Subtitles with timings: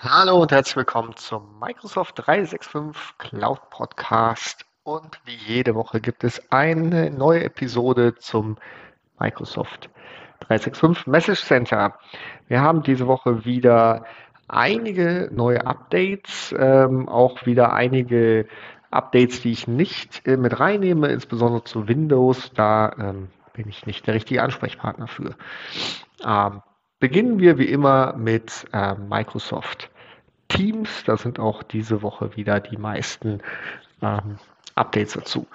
[0.00, 4.64] Hallo und herzlich willkommen zum Microsoft 365 Cloud Podcast.
[4.84, 8.58] Und wie jede Woche gibt es eine neue Episode zum
[9.18, 9.90] Microsoft
[10.46, 11.98] 365 Message Center.
[12.46, 14.04] Wir haben diese Woche wieder
[14.46, 18.46] einige neue Updates, ähm, auch wieder einige
[18.92, 22.52] Updates, die ich nicht äh, mit reinnehme, insbesondere zu Windows.
[22.54, 25.34] Da ähm, bin ich nicht der richtige Ansprechpartner für.
[26.24, 26.62] Ähm,
[27.00, 29.90] beginnen wir wie immer mit äh, Microsoft
[30.48, 31.04] Teams.
[31.04, 33.40] Da sind auch diese Woche wieder die meisten
[34.02, 34.38] ähm,
[34.74, 35.46] Updates dazu.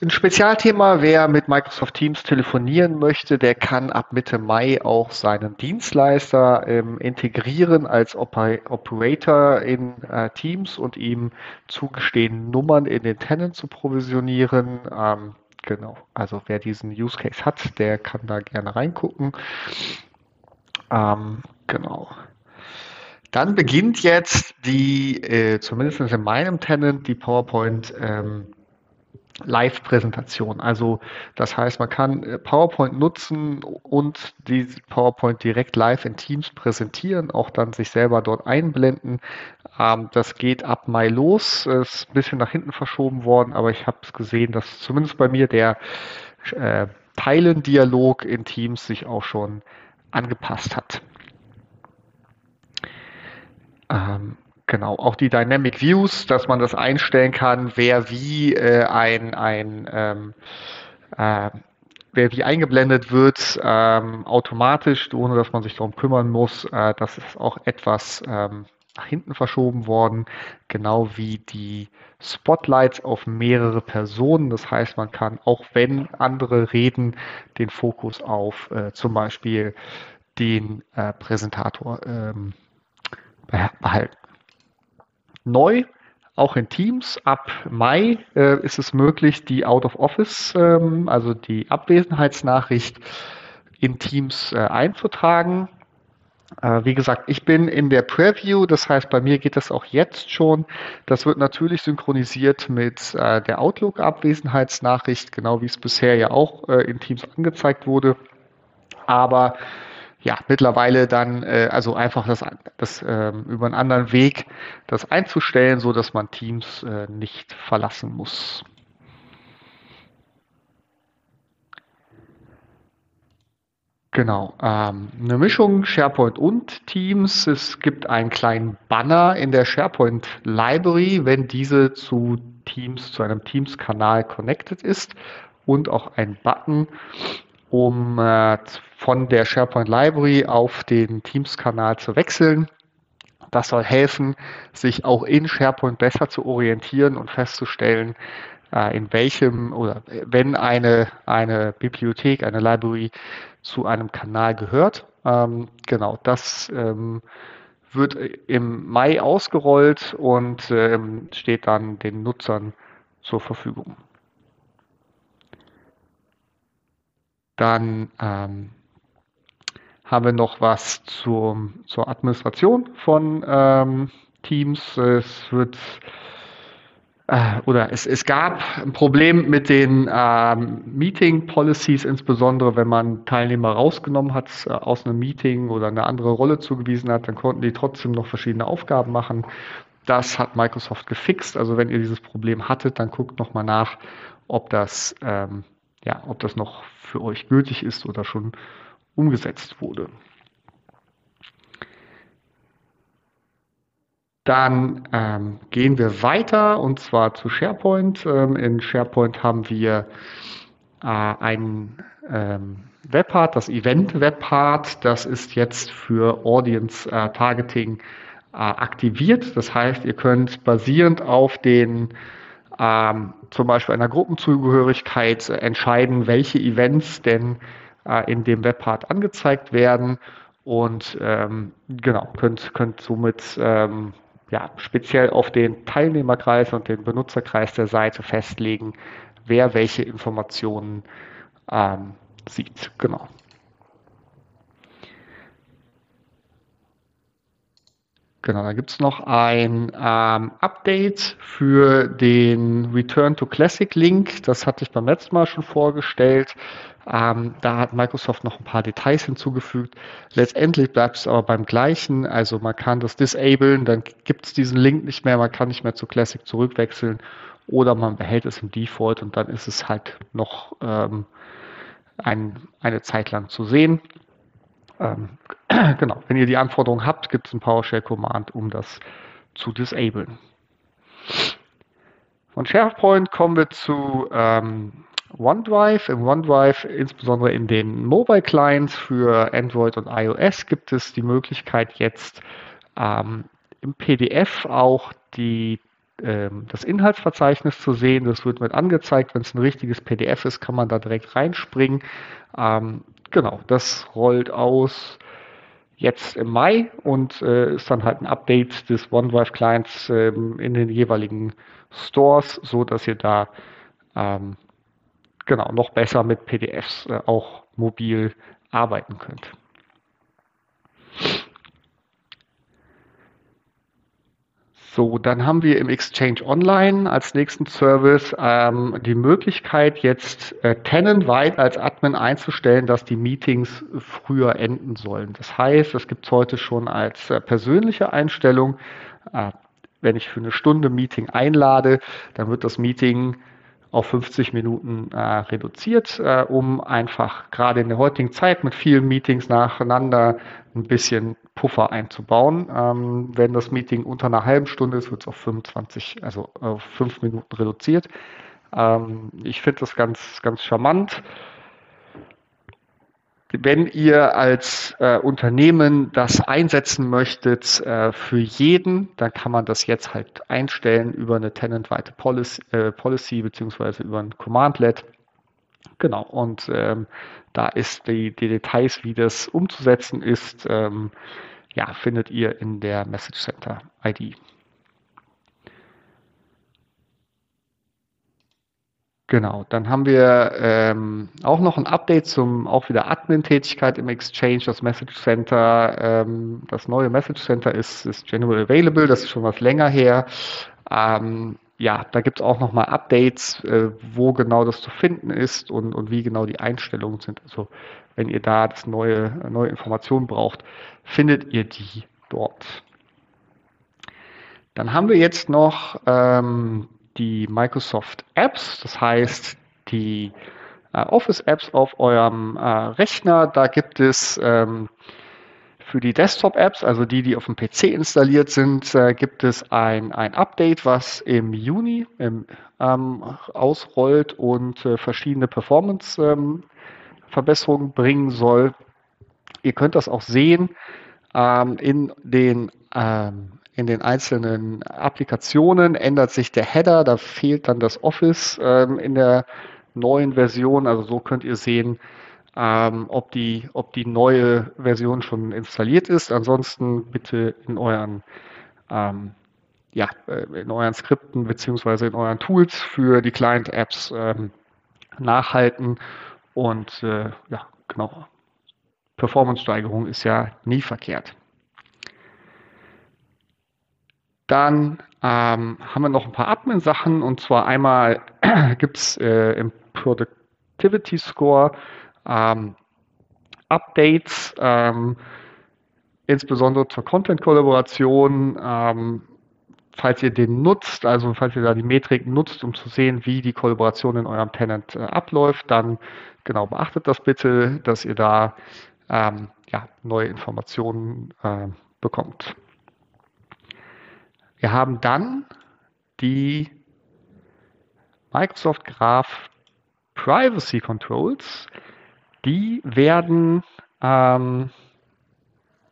[0.00, 5.56] Ein Spezialthema, wer mit Microsoft Teams telefonieren möchte, der kann ab Mitte Mai auch seinen
[5.56, 11.32] Dienstleister ähm, integrieren als Oper Operator in äh, Teams und ihm
[11.66, 14.78] zugestehen, Nummern in den Tenant zu provisionieren.
[14.96, 19.32] Ähm, genau, also wer diesen Use Case hat, der kann da gerne reingucken.
[20.90, 22.08] Ähm, genau.
[23.30, 28.46] Dann beginnt jetzt die, äh, zumindest in meinem Tenant, die PowerPoint ähm,
[29.44, 30.60] Live-Präsentation.
[30.60, 31.00] Also
[31.36, 37.30] das heißt, man kann äh, PowerPoint nutzen und die PowerPoint direkt live in Teams präsentieren,
[37.30, 39.20] auch dann sich selber dort einblenden.
[39.78, 43.86] Ähm, das geht ab Mai los, ist ein bisschen nach hinten verschoben worden, aber ich
[43.86, 45.76] habe es gesehen, dass zumindest bei mir der
[46.56, 49.62] äh, Teilen-Dialog in Teams sich auch schon
[50.10, 51.02] angepasst hat.
[53.90, 59.34] Ähm, genau, auch die Dynamic Views, dass man das einstellen kann, wer wie äh, ein,
[59.34, 60.34] ein ähm,
[61.16, 61.50] äh,
[62.12, 66.64] wer wie eingeblendet wird, ähm, automatisch, ohne dass man sich darum kümmern muss.
[66.64, 68.66] Äh, das ist auch etwas ähm,
[68.98, 70.26] nach hinten verschoben worden,
[70.66, 71.88] genau wie die
[72.20, 74.50] Spotlights auf mehrere Personen.
[74.50, 77.16] Das heißt, man kann auch wenn andere reden,
[77.58, 79.74] den Fokus auf äh, zum Beispiel
[80.40, 82.52] den äh, Präsentator ähm,
[83.80, 84.16] behalten.
[85.44, 85.84] Neu,
[86.34, 91.34] auch in Teams, ab Mai äh, ist es möglich, die Out of Office, ähm, also
[91.34, 92.98] die Abwesenheitsnachricht
[93.78, 95.68] in Teams äh, einzutragen.
[96.62, 99.84] Äh, wie gesagt, ich bin in der Preview, das heißt, bei mir geht das auch
[99.84, 100.64] jetzt schon.
[101.06, 106.82] Das wird natürlich synchronisiert mit äh, der Outlook-Abwesenheitsnachricht, genau wie es bisher ja auch äh,
[106.82, 108.16] in Teams angezeigt wurde.
[109.06, 109.56] Aber
[110.20, 112.44] ja, mittlerweile dann, äh, also einfach das,
[112.76, 114.46] das äh, über einen anderen Weg
[114.86, 118.64] das einzustellen, so dass man Teams äh, nicht verlassen muss.
[124.10, 127.46] Genau, ähm, eine Mischung SharePoint und Teams.
[127.46, 133.44] Es gibt einen kleinen Banner in der SharePoint Library, wenn diese zu Teams, zu einem
[133.44, 135.14] Teams-Kanal connected ist
[135.66, 136.88] und auch ein Button,
[137.70, 138.58] um äh,
[138.96, 142.66] von der SharePoint Library auf den Teams-Kanal zu wechseln.
[143.50, 144.36] Das soll helfen,
[144.72, 148.14] sich auch in SharePoint besser zu orientieren und festzustellen,
[148.70, 153.10] in welchem oder wenn eine, eine Bibliothek, eine Library
[153.62, 155.06] zu einem Kanal gehört.
[155.24, 157.22] Ähm, genau, das ähm,
[157.92, 162.74] wird im Mai ausgerollt und ähm, steht dann den Nutzern
[163.22, 163.96] zur Verfügung.
[167.56, 168.70] Dann ähm,
[170.04, 174.10] haben wir noch was zur, zur Administration von ähm,
[174.42, 174.96] Teams.
[174.96, 175.76] Es wird
[177.28, 183.24] äh, oder es, es gab ein Problem mit den ähm, Meeting Policies, insbesondere wenn man
[183.24, 187.62] Teilnehmer rausgenommen hat äh, aus einem Meeting oder eine andere Rolle zugewiesen hat, dann konnten
[187.62, 189.46] die trotzdem noch verschiedene Aufgaben machen.
[190.06, 191.56] Das hat Microsoft gefixt.
[191.56, 193.98] Also wenn ihr dieses Problem hattet, dann guckt nochmal nach,
[194.48, 195.64] ob das ähm,
[196.04, 198.52] ja, ob das noch für euch gültig ist oder schon
[199.14, 200.08] umgesetzt wurde.
[204.48, 208.24] Dann ähm, gehen wir weiter und zwar zu SharePoint.
[208.24, 210.06] Ähm, in SharePoint haben wir
[211.02, 212.76] äh, ein ähm,
[213.06, 215.04] Webpart, das Event Webpart.
[215.04, 217.98] Das ist jetzt für Audience äh, Targeting
[218.54, 219.54] äh, aktiviert.
[219.54, 222.14] Das heißt, ihr könnt basierend auf den
[222.78, 227.56] ähm, zum Beispiel einer Gruppenzugehörigkeit entscheiden, welche Events denn
[228.06, 230.16] äh, in dem Webpart angezeigt werden
[230.64, 234.14] und ähm, genau, könnt, könnt somit ähm,
[234.50, 238.94] ja, speziell auf den Teilnehmerkreis und den Benutzerkreis der Seite festlegen,
[239.46, 241.02] wer welche Informationen
[241.70, 242.14] ähm,
[242.48, 242.90] sieht.
[242.98, 243.28] Genau.
[248.42, 254.44] Genau, da gibt es noch ein ähm, Update für den Return to Classic Link.
[254.44, 256.54] Das hatte ich beim letzten Mal schon vorgestellt.
[257.10, 259.96] Ähm, da hat Microsoft noch ein paar Details hinzugefügt.
[260.34, 262.26] Letztendlich bleibt es aber beim gleichen.
[262.26, 265.82] Also man kann das disablen, dann gibt es diesen Link nicht mehr, man kann nicht
[265.82, 267.18] mehr zu Classic zurückwechseln
[267.66, 271.26] oder man behält es im Default und dann ist es halt noch ähm,
[272.18, 274.00] ein, eine Zeit lang zu sehen.
[275.00, 275.38] Ähm,
[275.98, 279.00] genau, wenn ihr die Anforderung habt, gibt es ein PowerShell-Command, um das
[279.54, 280.38] zu disablen.
[282.54, 285.04] Von SharePoint kommen wir zu ähm,
[285.36, 286.08] OneDrive.
[286.08, 291.94] Im OneDrive, insbesondere in den Mobile Clients für Android und iOS, gibt es die Möglichkeit
[291.94, 292.42] jetzt
[292.96, 293.44] ähm,
[293.80, 295.80] im PDF auch die,
[296.22, 298.24] ähm, das Inhaltsverzeichnis zu sehen.
[298.24, 299.34] Das wird mit angezeigt.
[299.34, 302.02] Wenn es ein richtiges PDF ist, kann man da direkt reinspringen.
[302.56, 305.18] Ähm, genau, das rollt aus
[305.96, 310.74] jetzt im Mai und äh, ist dann halt ein Update des OneDrive Clients ähm, in
[310.74, 311.52] den jeweiligen
[311.90, 313.48] Stores, so dass ihr da
[314.14, 314.56] ähm,
[315.44, 318.32] genau noch besser mit PDFs äh, auch mobil
[318.70, 319.50] arbeiten könnt.
[324.98, 330.74] So, dann haben wir im Exchange Online als nächsten Service ähm, die Möglichkeit, jetzt äh,
[330.74, 335.34] tenantweit als Admin einzustellen, dass die Meetings früher enden sollen.
[335.34, 338.76] Das heißt, das gibt es heute schon als äh, persönliche Einstellung.
[339.32, 339.52] Äh,
[340.00, 342.00] wenn ich für eine Stunde Meeting einlade,
[342.34, 343.36] dann wird das Meeting
[343.90, 349.08] auf 50 Minuten äh, reduziert, äh, um einfach gerade in der heutigen Zeit mit vielen
[349.08, 350.38] Meetings nacheinander
[350.74, 352.68] ein bisschen Puffer einzubauen.
[352.74, 356.82] Ähm, wenn das Meeting unter einer halben Stunde ist, wird es auf 25, also auf
[356.82, 358.08] 5 Minuten reduziert.
[358.72, 361.22] Ähm, ich finde das ganz, ganz charmant
[363.52, 369.86] wenn ihr als äh, Unternehmen das einsetzen möchtet äh, für jeden, dann kann man das
[369.86, 375.04] jetzt halt einstellen über eine tenantweite Policy, äh, Policy beziehungsweise über ein Command-Let.
[375.98, 377.06] Genau, und ähm,
[377.54, 381.10] da ist die, die, Details, wie das umzusetzen ist, ähm,
[381.74, 384.36] ja, findet ihr in der Message Center ID.
[389.30, 394.62] Genau, dann haben wir ähm, auch noch ein Update zum auch wieder Admin-Tätigkeit im Exchange,
[394.64, 395.96] das Message Center.
[396.00, 400.24] Ähm, das neue Message Center ist, ist general available, das ist schon was länger her.
[400.90, 405.70] Ähm, ja, da gibt es auch nochmal Updates, äh, wo genau das zu finden ist
[405.70, 407.42] und, und wie genau die Einstellungen sind.
[407.44, 407.68] Also
[408.16, 410.64] wenn ihr da das neue, neue Informationen braucht,
[411.04, 412.64] findet ihr die dort.
[414.72, 416.88] Dann haben wir jetzt noch ähm,
[417.18, 419.56] die Microsoft Apps, das heißt
[419.88, 420.32] die
[420.92, 423.46] äh, Office Apps auf eurem äh, Rechner.
[423.46, 424.90] Da gibt es ähm,
[425.78, 430.12] für die Desktop-Apps, also die, die auf dem PC installiert sind, äh, gibt es ein,
[430.12, 432.44] ein Update, was im Juni ähm,
[432.78, 438.74] ausrollt und äh, verschiedene Performance-Verbesserungen ähm, bringen soll.
[439.62, 440.70] Ihr könnt das auch sehen
[441.34, 447.78] ähm, in den ähm, in den einzelnen Applikationen ändert sich der Header, da fehlt dann
[447.78, 449.46] das Office ähm, in der
[449.94, 450.88] neuen Version.
[450.88, 452.00] Also so könnt ihr sehen,
[452.56, 456.32] ähm, ob, die, ob die neue Version schon installiert ist.
[456.32, 458.24] Ansonsten bitte in euren,
[458.90, 459.30] ähm,
[459.92, 464.50] ja, äh, in euren Skripten beziehungsweise in euren Tools für die Client-Apps ähm,
[465.20, 466.00] nachhalten.
[466.52, 468.26] Und äh, ja, genau.
[469.18, 471.36] Performance-Steigerung ist ja nie verkehrt.
[474.48, 478.20] Dann ähm, haben wir noch ein paar Admin-Sachen und zwar einmal
[478.78, 481.72] gibt es äh, im Productivity Score
[482.26, 482.74] ähm,
[483.68, 485.16] Updates, ähm,
[486.26, 488.58] insbesondere zur Content-Kollaboration.
[488.60, 489.22] Ähm,
[489.96, 493.42] falls ihr den nutzt, also falls ihr da die Metrik nutzt, um zu sehen, wie
[493.42, 495.98] die Kollaboration in eurem Tenant äh, abläuft, dann
[496.44, 498.54] genau beachtet das bitte, dass ihr da
[499.10, 501.68] ähm, ja, neue Informationen äh,
[502.00, 502.54] bekommt.
[504.60, 505.44] Wir haben dann
[506.20, 506.68] die
[508.32, 509.50] Microsoft Graph
[510.14, 511.66] Privacy Controls.
[512.44, 513.62] Die werden
[514.02, 514.70] ähm,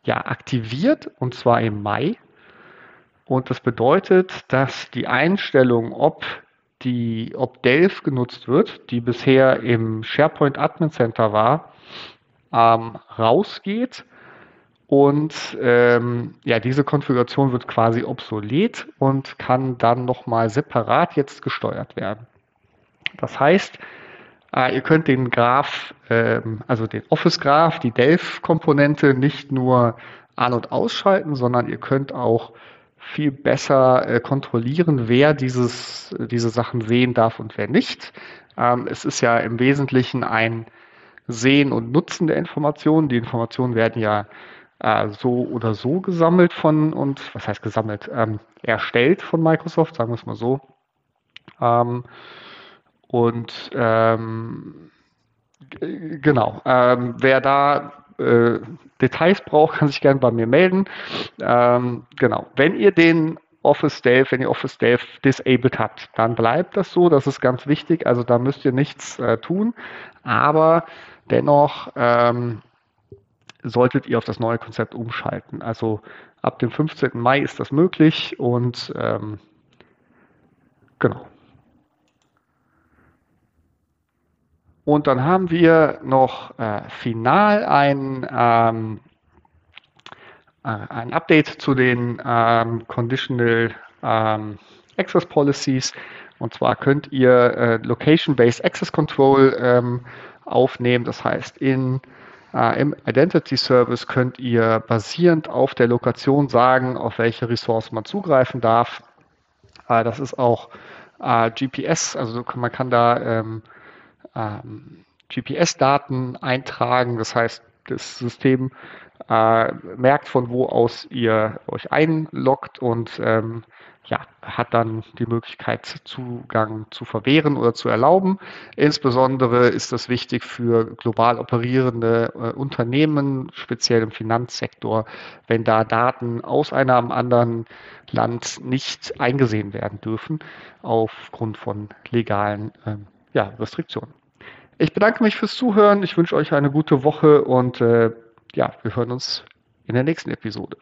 [0.03, 2.17] ja, aktiviert und zwar im Mai.
[3.25, 6.25] Und das bedeutet, dass die Einstellung, ob
[6.81, 11.73] die, ob Delph genutzt wird, die bisher im SharePoint Admin Center war,
[12.53, 14.05] ähm, rausgeht
[14.87, 21.97] und ähm, ja, diese Konfiguration wird quasi obsolet und kann dann nochmal separat jetzt gesteuert
[21.97, 22.25] werden.
[23.17, 23.77] Das heißt,
[24.55, 29.97] äh, ihr könnt den Graph, ähm, also den Office Graph, die Delph-Komponente nicht nur
[30.37, 32.53] an- und ausschalten, sondern ihr könnt auch
[32.97, 38.13] viel besser äh, kontrollieren, wer dieses, diese Sachen sehen darf und wer nicht.
[38.57, 40.65] Ähm, es ist ja im Wesentlichen ein
[41.27, 43.09] Sehen und Nutzen der Informationen.
[43.09, 44.27] Die Informationen werden ja
[44.79, 48.09] äh, so oder so gesammelt von und was heißt gesammelt?
[48.13, 50.61] Ähm, erstellt von Microsoft, sagen wir es mal so.
[51.61, 52.03] Ähm,
[53.07, 54.91] und ähm,
[55.79, 58.59] genau, ähm, wer da äh,
[59.01, 60.85] Details braucht, kann sich gerne bei mir melden.
[61.41, 66.77] Ähm, genau, wenn ihr den Office Delve, wenn ihr Office Delve disabled habt, dann bleibt
[66.77, 67.09] das so.
[67.09, 68.07] Das ist ganz wichtig.
[68.07, 69.73] Also da müsst ihr nichts äh, tun.
[70.23, 70.85] Aber
[71.29, 72.61] dennoch ähm,
[73.69, 75.61] solltet ihr auf das neue Konzept umschalten.
[75.61, 76.01] Also
[76.41, 77.11] ab dem 15.
[77.13, 79.39] Mai ist das möglich und ähm,
[80.99, 81.27] genau.
[84.85, 89.01] Und dann haben wir noch äh, final ein, ähm,
[90.63, 94.57] äh, ein Update zu den ähm, Conditional ähm,
[94.95, 95.91] Access Policies.
[96.39, 100.05] Und zwar könnt ihr äh, Location-Based Access Control ähm,
[100.45, 101.03] aufnehmen.
[101.03, 101.99] Das heißt, in,
[102.77, 108.61] im Identity Service könnt ihr basierend auf der Lokation sagen, auf welche Ressource man zugreifen
[108.61, 109.03] darf.
[109.87, 110.69] Äh, das ist auch
[111.19, 113.61] äh, GPS, also man kann da ähm,
[114.35, 117.17] ähm, GPS-Daten eintragen.
[117.17, 118.71] Das heißt, das System
[119.29, 123.63] äh, merkt, von wo aus ihr euch einloggt und ähm,
[124.07, 128.39] ja, hat dann die Möglichkeit, Zugang zu verwehren oder zu erlauben.
[128.75, 135.05] Insbesondere ist das wichtig für global operierende äh, Unternehmen, speziell im Finanzsektor,
[135.47, 137.65] wenn da Daten aus einem anderen
[138.09, 140.39] Land nicht eingesehen werden dürfen,
[140.81, 142.95] aufgrund von legalen äh,
[143.33, 144.13] ja, Restriktionen.
[144.77, 146.03] Ich bedanke mich fürs Zuhören.
[146.03, 148.11] Ich wünsche euch eine gute Woche und äh,
[148.55, 149.43] ja, wir hören uns
[149.85, 150.77] in der nächsten Episode.